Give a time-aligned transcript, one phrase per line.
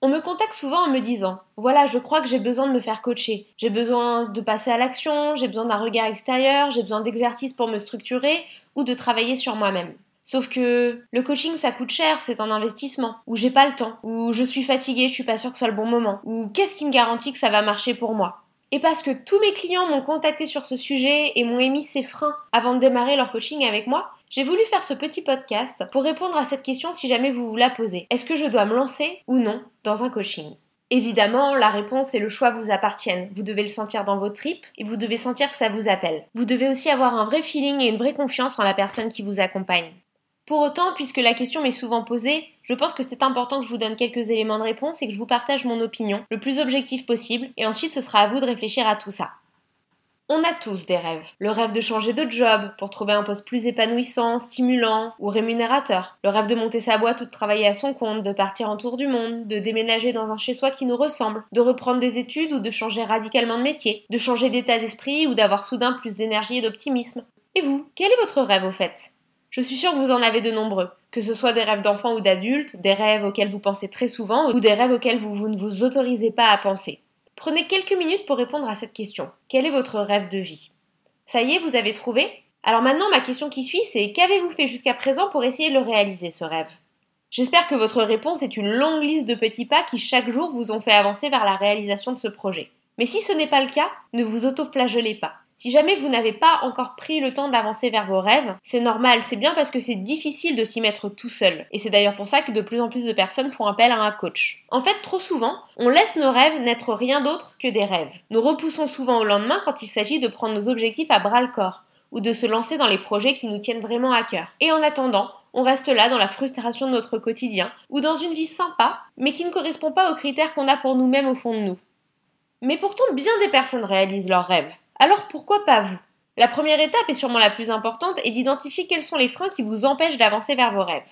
[0.00, 2.80] On me contacte souvent en me disant Voilà, je crois que j'ai besoin de me
[2.80, 3.46] faire coacher.
[3.56, 7.66] J'ai besoin de passer à l'action, j'ai besoin d'un regard extérieur, j'ai besoin d'exercices pour
[7.66, 8.44] me structurer
[8.76, 9.94] ou de travailler sur moi-même.
[10.22, 13.96] Sauf que le coaching ça coûte cher, c'est un investissement, ou j'ai pas le temps,
[14.02, 16.48] ou je suis fatiguée, je suis pas sûre que ce soit le bon moment, ou
[16.52, 18.42] qu'est-ce qui me garantit que ça va marcher pour moi?
[18.70, 22.02] Et parce que tous mes clients m'ont contacté sur ce sujet et m'ont émis ces
[22.02, 26.02] freins avant de démarrer leur coaching avec moi, j'ai voulu faire ce petit podcast pour
[26.02, 28.06] répondre à cette question si jamais vous vous la posez.
[28.10, 30.54] Est-ce que je dois me lancer ou non dans un coaching?
[30.90, 33.30] Évidemment, la réponse et le choix vous appartiennent.
[33.34, 36.24] Vous devez le sentir dans vos tripes et vous devez sentir que ça vous appelle.
[36.34, 39.22] Vous devez aussi avoir un vrai feeling et une vraie confiance en la personne qui
[39.22, 39.92] vous accompagne.
[40.46, 43.70] Pour autant, puisque la question m'est souvent posée, je pense que c'est important que je
[43.70, 46.58] vous donne quelques éléments de réponse et que je vous partage mon opinion le plus
[46.58, 49.30] objectif possible, et ensuite ce sera à vous de réfléchir à tout ça.
[50.30, 51.24] On a tous des rêves.
[51.38, 56.18] Le rêve de changer de job pour trouver un poste plus épanouissant, stimulant ou rémunérateur.
[56.22, 58.76] Le rêve de monter sa boîte ou de travailler à son compte, de partir en
[58.76, 62.52] tour du monde, de déménager dans un chez-soi qui nous ressemble, de reprendre des études
[62.52, 66.58] ou de changer radicalement de métier, de changer d'état d'esprit ou d'avoir soudain plus d'énergie
[66.58, 67.24] et d'optimisme.
[67.54, 69.14] Et vous, quel est votre rêve au fait?
[69.48, 72.14] Je suis sûre que vous en avez de nombreux, que ce soit des rêves d'enfants
[72.14, 75.56] ou d'adultes, des rêves auxquels vous pensez très souvent ou des rêves auxquels vous, ne
[75.56, 77.00] vous autorisez pas à penser.
[77.38, 79.30] Prenez quelques minutes pour répondre à cette question.
[79.48, 80.72] Quel est votre rêve de vie?
[81.24, 82.28] Ça y est, vous avez trouvé?
[82.64, 85.84] Alors maintenant, ma question qui suit, c'est qu'avez-vous fait jusqu'à présent pour essayer de le
[85.84, 86.70] réaliser, ce rêve?
[87.30, 90.72] J'espère que votre réponse est une longue liste de petits pas qui chaque jour vous
[90.72, 92.70] ont fait avancer vers la réalisation de ce projet.
[92.98, 95.34] Mais si ce n'est pas le cas, ne vous auto-flagellez pas.
[95.60, 99.22] Si jamais vous n'avez pas encore pris le temps d'avancer vers vos rêves, c'est normal,
[99.26, 101.66] c'est bien parce que c'est difficile de s'y mettre tout seul.
[101.72, 104.00] Et c'est d'ailleurs pour ça que de plus en plus de personnes font appel à
[104.00, 104.64] un coach.
[104.70, 108.12] En fait, trop souvent, on laisse nos rêves n'être rien d'autre que des rêves.
[108.30, 111.48] Nous repoussons souvent au lendemain quand il s'agit de prendre nos objectifs à bras le
[111.48, 111.82] corps
[112.12, 114.54] ou de se lancer dans les projets qui nous tiennent vraiment à cœur.
[114.60, 118.32] Et en attendant, on reste là dans la frustration de notre quotidien ou dans une
[118.32, 121.52] vie sympa, mais qui ne correspond pas aux critères qu'on a pour nous-mêmes au fond
[121.52, 121.76] de nous.
[122.62, 124.72] Mais pourtant, bien des personnes réalisent leurs rêves.
[125.00, 125.98] Alors pourquoi pas vous?
[126.36, 129.62] La première étape, et sûrement la plus importante, est d'identifier quels sont les freins qui
[129.62, 131.02] vous empêchent d'avancer vers vos rêves.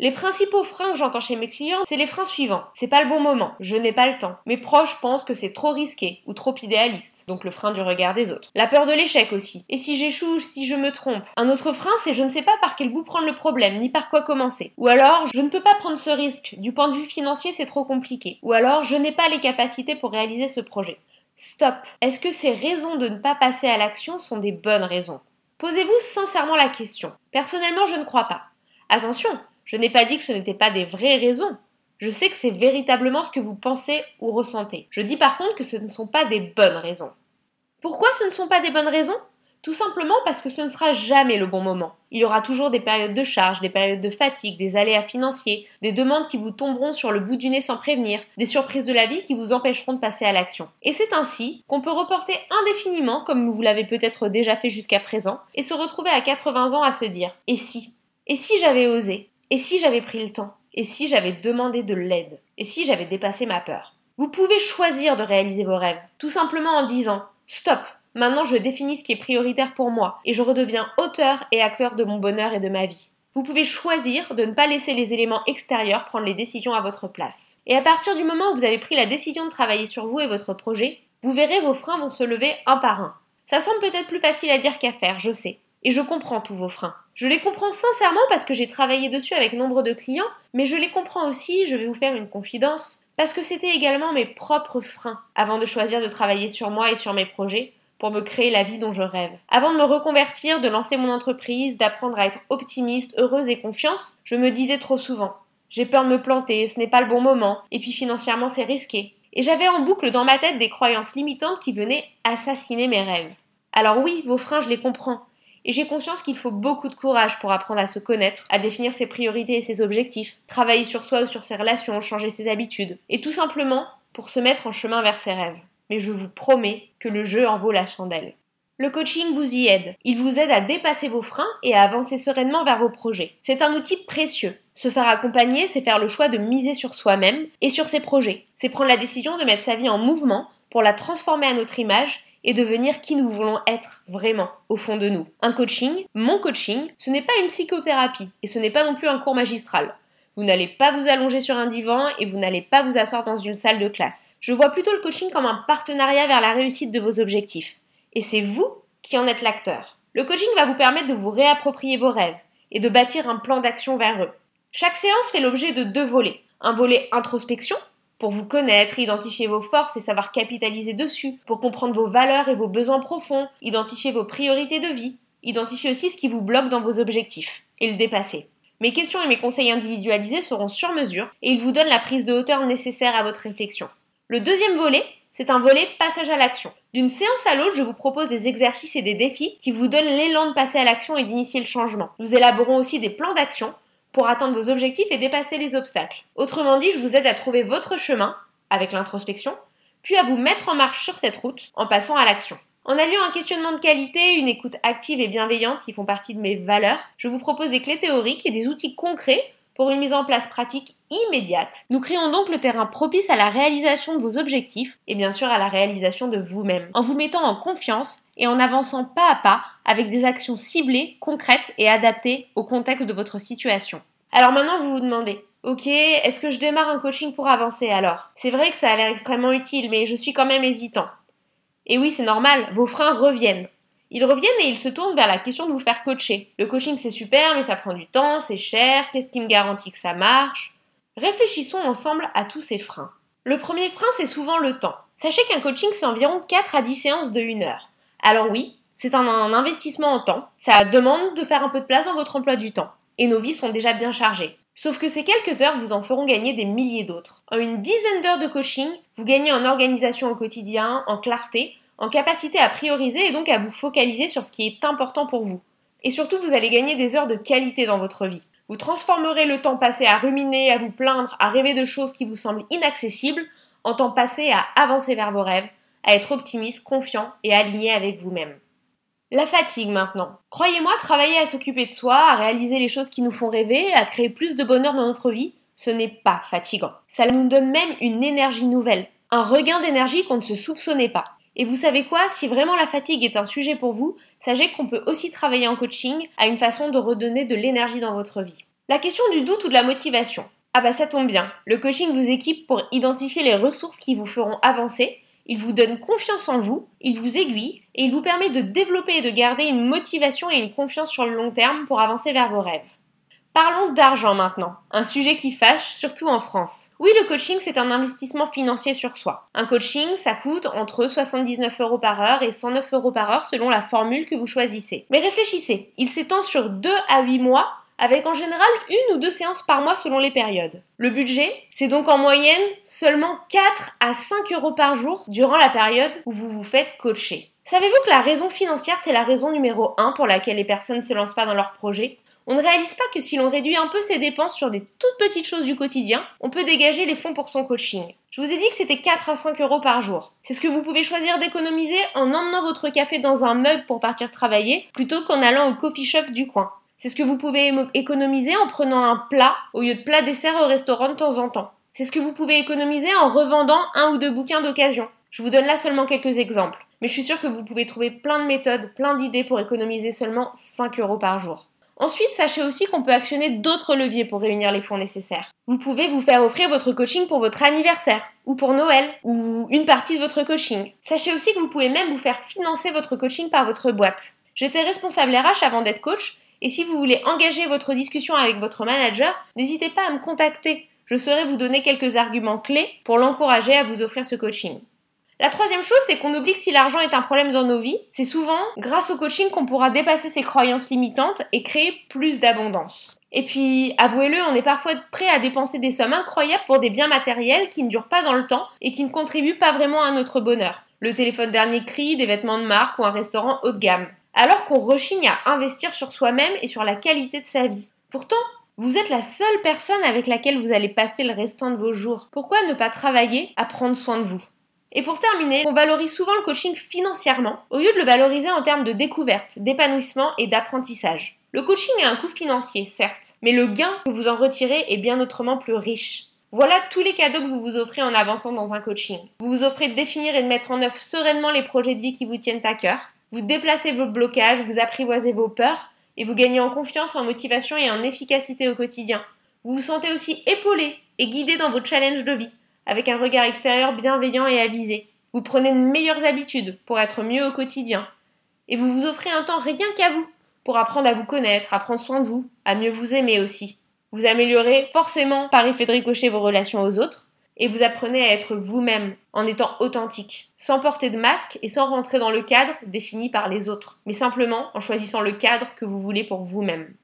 [0.00, 2.62] Les principaux freins que j'entends chez mes clients, c'est les freins suivants.
[2.74, 4.36] C'est pas le bon moment, je n'ai pas le temps.
[4.46, 8.14] Mes proches pensent que c'est trop risqué ou trop idéaliste, donc le frein du regard
[8.14, 8.50] des autres.
[8.54, 9.64] La peur de l'échec aussi.
[9.68, 11.24] Et si j'échoue ou si je me trompe?
[11.36, 13.88] Un autre frein, c'est je ne sais pas par quel bout prendre le problème, ni
[13.88, 14.72] par quoi commencer.
[14.76, 17.66] Ou alors, je ne peux pas prendre ce risque, du point de vue financier c'est
[17.66, 18.38] trop compliqué.
[18.42, 20.98] Ou alors, je n'ai pas les capacités pour réaliser ce projet.
[21.40, 21.76] Stop.
[22.00, 25.20] Est-ce que ces raisons de ne pas passer à l'action sont des bonnes raisons?
[25.58, 27.12] Posez-vous sincèrement la question.
[27.30, 28.42] Personnellement, je ne crois pas.
[28.88, 29.30] Attention,
[29.64, 31.56] je n'ai pas dit que ce n'étaient pas des vraies raisons.
[31.98, 34.88] Je sais que c'est véritablement ce que vous pensez ou ressentez.
[34.90, 37.12] Je dis par contre que ce ne sont pas des bonnes raisons.
[37.82, 39.16] Pourquoi ce ne sont pas des bonnes raisons?
[39.62, 41.94] Tout simplement parce que ce ne sera jamais le bon moment.
[42.10, 45.66] Il y aura toujours des périodes de charge, des périodes de fatigue, des aléas financiers,
[45.82, 48.92] des demandes qui vous tomberont sur le bout du nez sans prévenir, des surprises de
[48.92, 50.68] la vie qui vous empêcheront de passer à l'action.
[50.82, 55.40] Et c'est ainsi qu'on peut reporter indéfiniment, comme vous l'avez peut-être déjà fait jusqu'à présent,
[55.54, 57.94] et se retrouver à 80 ans à se dire Et si?
[58.26, 59.28] Et si j'avais osé?
[59.50, 60.54] Et si j'avais pris le temps?
[60.74, 62.38] Et si j'avais demandé de l'aide?
[62.56, 63.94] Et si j'avais dépassé ma peur?
[64.16, 67.80] Vous pouvez choisir de réaliser vos rêves, tout simplement en disant Stop
[68.14, 71.94] Maintenant, je définis ce qui est prioritaire pour moi et je redeviens auteur et acteur
[71.94, 73.10] de mon bonheur et de ma vie.
[73.34, 77.06] Vous pouvez choisir de ne pas laisser les éléments extérieurs prendre les décisions à votre
[77.06, 77.56] place.
[77.66, 80.18] Et à partir du moment où vous avez pris la décision de travailler sur vous
[80.18, 83.14] et votre projet, vous verrez vos freins vont se lever un par un.
[83.46, 85.58] Ça semble peut-être plus facile à dire qu'à faire, je sais.
[85.84, 86.94] Et je comprends tous vos freins.
[87.14, 90.76] Je les comprends sincèrement parce que j'ai travaillé dessus avec nombre de clients, mais je
[90.76, 94.80] les comprends aussi, je vais vous faire une confidence, parce que c'était également mes propres
[94.80, 98.50] freins avant de choisir de travailler sur moi et sur mes projets, pour me créer
[98.50, 99.32] la vie dont je rêve.
[99.48, 104.18] Avant de me reconvertir, de lancer mon entreprise, d'apprendre à être optimiste, heureuse et confiance,
[104.24, 105.34] je me disais trop souvent
[105.70, 108.64] j'ai peur de me planter, ce n'est pas le bon moment, et puis financièrement c'est
[108.64, 109.14] risqué.
[109.32, 113.32] Et j'avais en boucle dans ma tête des croyances limitantes qui venaient assassiner mes rêves.
[113.72, 115.20] Alors oui, vos freins, je les comprends.
[115.64, 118.94] Et j'ai conscience qu'il faut beaucoup de courage pour apprendre à se connaître, à définir
[118.94, 122.96] ses priorités et ses objectifs, travailler sur soi ou sur ses relations, changer ses habitudes,
[123.10, 125.58] et tout simplement pour se mettre en chemin vers ses rêves
[125.90, 128.34] mais je vous promets que le jeu en vaut la chandelle.
[128.80, 129.96] Le coaching vous y aide.
[130.04, 133.34] Il vous aide à dépasser vos freins et à avancer sereinement vers vos projets.
[133.42, 134.56] C'est un outil précieux.
[134.74, 138.44] Se faire accompagner, c'est faire le choix de miser sur soi-même et sur ses projets.
[138.54, 141.80] C'est prendre la décision de mettre sa vie en mouvement pour la transformer à notre
[141.80, 145.26] image et devenir qui nous voulons être vraiment au fond de nous.
[145.42, 149.08] Un coaching, mon coaching, ce n'est pas une psychothérapie et ce n'est pas non plus
[149.08, 149.94] un cours magistral.
[150.38, 153.38] Vous n'allez pas vous allonger sur un divan et vous n'allez pas vous asseoir dans
[153.38, 154.36] une salle de classe.
[154.38, 157.74] Je vois plutôt le coaching comme un partenariat vers la réussite de vos objectifs.
[158.12, 158.68] Et c'est vous
[159.02, 159.98] qui en êtes l'acteur.
[160.12, 162.36] Le coaching va vous permettre de vous réapproprier vos rêves
[162.70, 164.30] et de bâtir un plan d'action vers eux.
[164.70, 166.40] Chaque séance fait l'objet de deux volets.
[166.60, 167.76] Un volet introspection,
[168.20, 172.54] pour vous connaître, identifier vos forces et savoir capitaliser dessus, pour comprendre vos valeurs et
[172.54, 176.80] vos besoins profonds, identifier vos priorités de vie, identifier aussi ce qui vous bloque dans
[176.80, 178.46] vos objectifs et le dépasser.
[178.80, 182.24] Mes questions et mes conseils individualisés seront sur mesure et ils vous donnent la prise
[182.24, 183.88] de hauteur nécessaire à votre réflexion.
[184.28, 186.72] Le deuxième volet, c'est un volet passage à l'action.
[186.94, 190.04] D'une séance à l'autre, je vous propose des exercices et des défis qui vous donnent
[190.04, 192.10] l'élan de passer à l'action et d'initier le changement.
[192.20, 193.74] Nous élaborons aussi des plans d'action
[194.12, 196.22] pour atteindre vos objectifs et dépasser les obstacles.
[196.36, 198.36] Autrement dit, je vous aide à trouver votre chemin
[198.70, 199.56] avec l'introspection,
[200.02, 202.58] puis à vous mettre en marche sur cette route en passant à l'action.
[202.88, 206.40] En alliant un questionnement de qualité, une écoute active et bienveillante qui font partie de
[206.40, 209.44] mes valeurs, je vous propose des clés théoriques et des outils concrets
[209.74, 211.84] pour une mise en place pratique immédiate.
[211.90, 215.48] Nous créons donc le terrain propice à la réalisation de vos objectifs et bien sûr
[215.48, 219.36] à la réalisation de vous-même, en vous mettant en confiance et en avançant pas à
[219.36, 224.00] pas avec des actions ciblées, concrètes et adaptées au contexte de votre situation.
[224.32, 228.30] Alors maintenant vous vous demandez, Ok, est-ce que je démarre un coaching pour avancer alors?
[228.36, 231.08] C'est vrai que ça a l'air extrêmement utile, mais je suis quand même hésitant.
[231.88, 233.68] Et oui, c'est normal, vos freins reviennent.
[234.10, 236.52] Ils reviennent et ils se tournent vers la question de vous faire coacher.
[236.58, 239.90] Le coaching c'est super, mais ça prend du temps, c'est cher, qu'est-ce qui me garantit
[239.90, 240.74] que ça marche?
[241.16, 243.10] Réfléchissons ensemble à tous ces freins.
[243.44, 244.96] Le premier frein, c'est souvent le temps.
[245.16, 247.90] Sachez qu'un coaching, c'est environ 4 à 10 séances de 1 heure.
[248.22, 250.48] Alors oui, c'est un, un, investissement en temps.
[250.56, 252.92] Ça demande de faire un peu de place dans votre emploi du temps.
[253.16, 254.58] Et nos vies sont déjà bien chargées.
[254.80, 257.42] Sauf que ces quelques heures vous en feront gagner des milliers d'autres.
[257.50, 262.08] En une dizaine d'heures de coaching, vous gagnez en organisation au quotidien, en clarté, en
[262.08, 265.60] capacité à prioriser et donc à vous focaliser sur ce qui est important pour vous.
[266.04, 268.44] Et surtout, vous allez gagner des heures de qualité dans votre vie.
[268.68, 272.24] Vous transformerez le temps passé à ruminer, à vous plaindre, à rêver de choses qui
[272.24, 273.42] vous semblent inaccessibles,
[273.82, 275.66] en temps passé à avancer vers vos rêves,
[276.04, 278.54] à être optimiste, confiant et aligné avec vous-même.
[279.30, 280.38] La fatigue maintenant.
[280.48, 284.06] Croyez-moi, travailler à s'occuper de soi, à réaliser les choses qui nous font rêver, à
[284.06, 286.92] créer plus de bonheur dans notre vie, ce n'est pas fatigant.
[287.08, 291.24] Ça nous donne même une énergie nouvelle, un regain d'énergie qu'on ne se soupçonnait pas.
[291.56, 292.20] Et vous savez quoi?
[292.30, 295.76] Si vraiment la fatigue est un sujet pour vous, sachez qu'on peut aussi travailler en
[295.76, 298.64] coaching à une façon de redonner de l'énergie dans votre vie.
[298.88, 300.46] La question du doute ou de la motivation?
[300.72, 304.26] Ah bah ça tombe bien, le coaching vous équipe pour identifier les ressources qui vous
[304.26, 305.18] feront avancer
[305.48, 309.16] il vous donne confiance en vous, il vous aiguille et il vous permet de développer
[309.16, 312.50] et de garder une motivation et une confiance sur le long terme pour avancer vers
[312.50, 312.82] vos rêves.
[313.54, 316.92] Parlons d'argent maintenant, un sujet qui fâche, surtout en France.
[317.00, 319.48] Oui, le coaching, c'est un investissement financier sur soi.
[319.54, 323.68] Un coaching, ça coûte entre 79 euros par heure et 109 euros par heure selon
[323.68, 325.06] la formule que vous choisissez.
[325.10, 327.66] Mais réfléchissez, il s'étend sur 2 à 8 mois
[327.98, 330.82] avec en général une ou deux séances par mois selon les périodes.
[330.96, 335.68] Le budget, c'est donc en moyenne seulement 4 à 5 euros par jour durant la
[335.68, 337.50] période où vous vous faites coacher.
[337.64, 341.02] Savez-vous que la raison financière, c'est la raison numéro 1 pour laquelle les personnes ne
[341.02, 342.16] se lancent pas dans leur projet?
[342.50, 345.18] On ne réalise pas que si l'on réduit un peu ses dépenses sur des toutes
[345.18, 348.14] petites choses du quotidien, on peut dégager les fonds pour son coaching.
[348.30, 350.32] Je vous ai dit que c'était 4 à 5 euros par jour.
[350.42, 354.00] C'est ce que vous pouvez choisir d'économiser en emmenant votre café dans un mug pour
[354.00, 356.72] partir travailler, plutôt qu'en allant au coffee shop du coin.
[357.00, 360.60] C'est ce que vous pouvez économiser en prenant un plat au lieu de plat dessert
[360.60, 361.70] au restaurant de temps en temps.
[361.92, 365.06] C'est ce que vous pouvez économiser en revendant un ou deux bouquins d'occasion.
[365.30, 366.84] Je vous donne là seulement quelques exemples.
[367.00, 370.10] Mais je suis sûre que vous pouvez trouver plein de méthodes, plein d'idées pour économiser
[370.10, 371.68] seulement 5 euros par jour.
[371.98, 375.52] Ensuite, sachez aussi qu'on peut actionner d'autres leviers pour réunir les fonds nécessaires.
[375.68, 379.86] Vous pouvez vous faire offrir votre coaching pour votre anniversaire, ou pour Noël, ou une
[379.86, 380.92] partie de votre coaching.
[381.02, 384.34] Sachez aussi que vous pouvez même vous faire financer votre coaching par votre boîte.
[384.56, 388.84] J'étais responsable RH avant d'être coach et si vous voulez engager votre discussion avec votre
[388.84, 390.88] manager, n'hésitez pas à me contacter.
[391.06, 394.80] Je saurai vous donner quelques arguments clés pour l'encourager à vous offrir ce coaching.
[395.40, 398.00] La troisième chose, c'est qu'on oublie que si l'argent est un problème dans nos vies,
[398.10, 403.16] c'est souvent grâce au coaching qu'on pourra dépasser ses croyances limitantes et créer plus d'abondance.
[403.30, 407.06] Et puis, avouez-le, on est parfois prêt à dépenser des sommes incroyables pour des biens
[407.06, 410.10] matériels qui ne durent pas dans le temps et qui ne contribuent pas vraiment à
[410.10, 410.82] notre bonheur.
[410.98, 414.64] Le téléphone dernier cri, des vêtements de marque ou un restaurant haut de gamme alors
[414.66, 417.88] qu'on rechigne à investir sur soi-même et sur la qualité de sa vie.
[418.10, 418.36] Pourtant,
[418.76, 422.28] vous êtes la seule personne avec laquelle vous allez passer le restant de vos jours.
[422.30, 424.42] Pourquoi ne pas travailler à prendre soin de vous?
[424.92, 428.62] Et pour terminer, on valorise souvent le coaching financièrement, au lieu de le valoriser en
[428.62, 431.36] termes de découverte, d'épanouissement et d'apprentissage.
[431.50, 434.98] Le coaching a un coût financier, certes, mais le gain que vous en retirez est
[434.98, 436.26] bien autrement plus riche.
[436.52, 439.18] Voilà tous les cadeaux que vous vous offrez en avançant dans un coaching.
[439.40, 442.12] Vous vous offrez de définir et de mettre en œuvre sereinement les projets de vie
[442.12, 443.00] qui vous tiennent à cœur.
[443.30, 447.76] Vous déplacez vos blocages, vous apprivoisez vos peurs et vous gagnez en confiance, en motivation
[447.76, 449.22] et en efficacité au quotidien.
[449.64, 452.54] Vous vous sentez aussi épaulé et guidé dans vos challenges de vie,
[452.86, 455.08] avec un regard extérieur bienveillant et avisé.
[455.34, 458.08] Vous prenez de meilleures habitudes pour être mieux au quotidien.
[458.68, 460.26] Et vous vous offrez un temps rien qu'à vous,
[460.64, 463.78] pour apprendre à vous connaître, à prendre soin de vous, à mieux vous aimer aussi.
[464.10, 467.27] Vous améliorez forcément par effet de ricochet vos relations aux autres
[467.58, 471.90] et vous apprenez à être vous-même en étant authentique, sans porter de masque et sans
[471.90, 475.84] rentrer dans le cadre défini par les autres, mais simplement en choisissant le cadre que
[475.84, 476.94] vous voulez pour vous-même.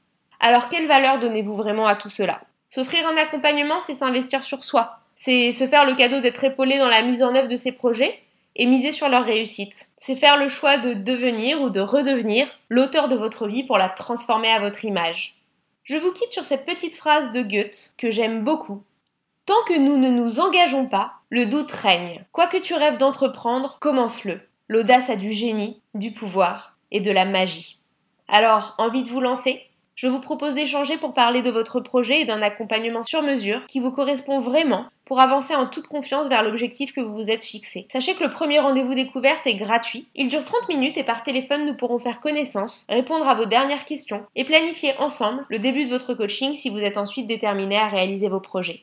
[0.40, 2.40] Alors quelle valeur donnez-vous vraiment à tout cela?
[2.70, 6.88] S'offrir un accompagnement, c'est s'investir sur soi, c'est se faire le cadeau d'être épaulé dans
[6.88, 8.18] la mise en œuvre de ses projets
[8.56, 9.88] et miser sur leur réussite.
[9.96, 13.88] C'est faire le choix de devenir ou de redevenir l'auteur de votre vie pour la
[13.88, 15.36] transformer à votre image.
[15.82, 18.82] Je vous quitte sur cette petite phrase de Goethe que j'aime beaucoup.
[19.46, 22.24] Tant que nous ne nous engageons pas, le doute règne.
[22.32, 24.40] Quoi que tu rêves d'entreprendre, commence-le.
[24.68, 27.78] L'audace a du génie, du pouvoir et de la magie.
[28.26, 29.62] Alors, envie de vous lancer?
[29.96, 33.80] Je vous propose d'échanger pour parler de votre projet et d'un accompagnement sur mesure qui
[33.80, 37.86] vous correspond vraiment pour avancer en toute confiance vers l'objectif que vous vous êtes fixé.
[37.92, 40.06] Sachez que le premier rendez-vous découverte est gratuit.
[40.14, 43.84] Il dure 30 minutes et par téléphone nous pourrons faire connaissance, répondre à vos dernières
[43.84, 47.88] questions et planifier ensemble le début de votre coaching si vous êtes ensuite déterminé à
[47.88, 48.82] réaliser vos projets.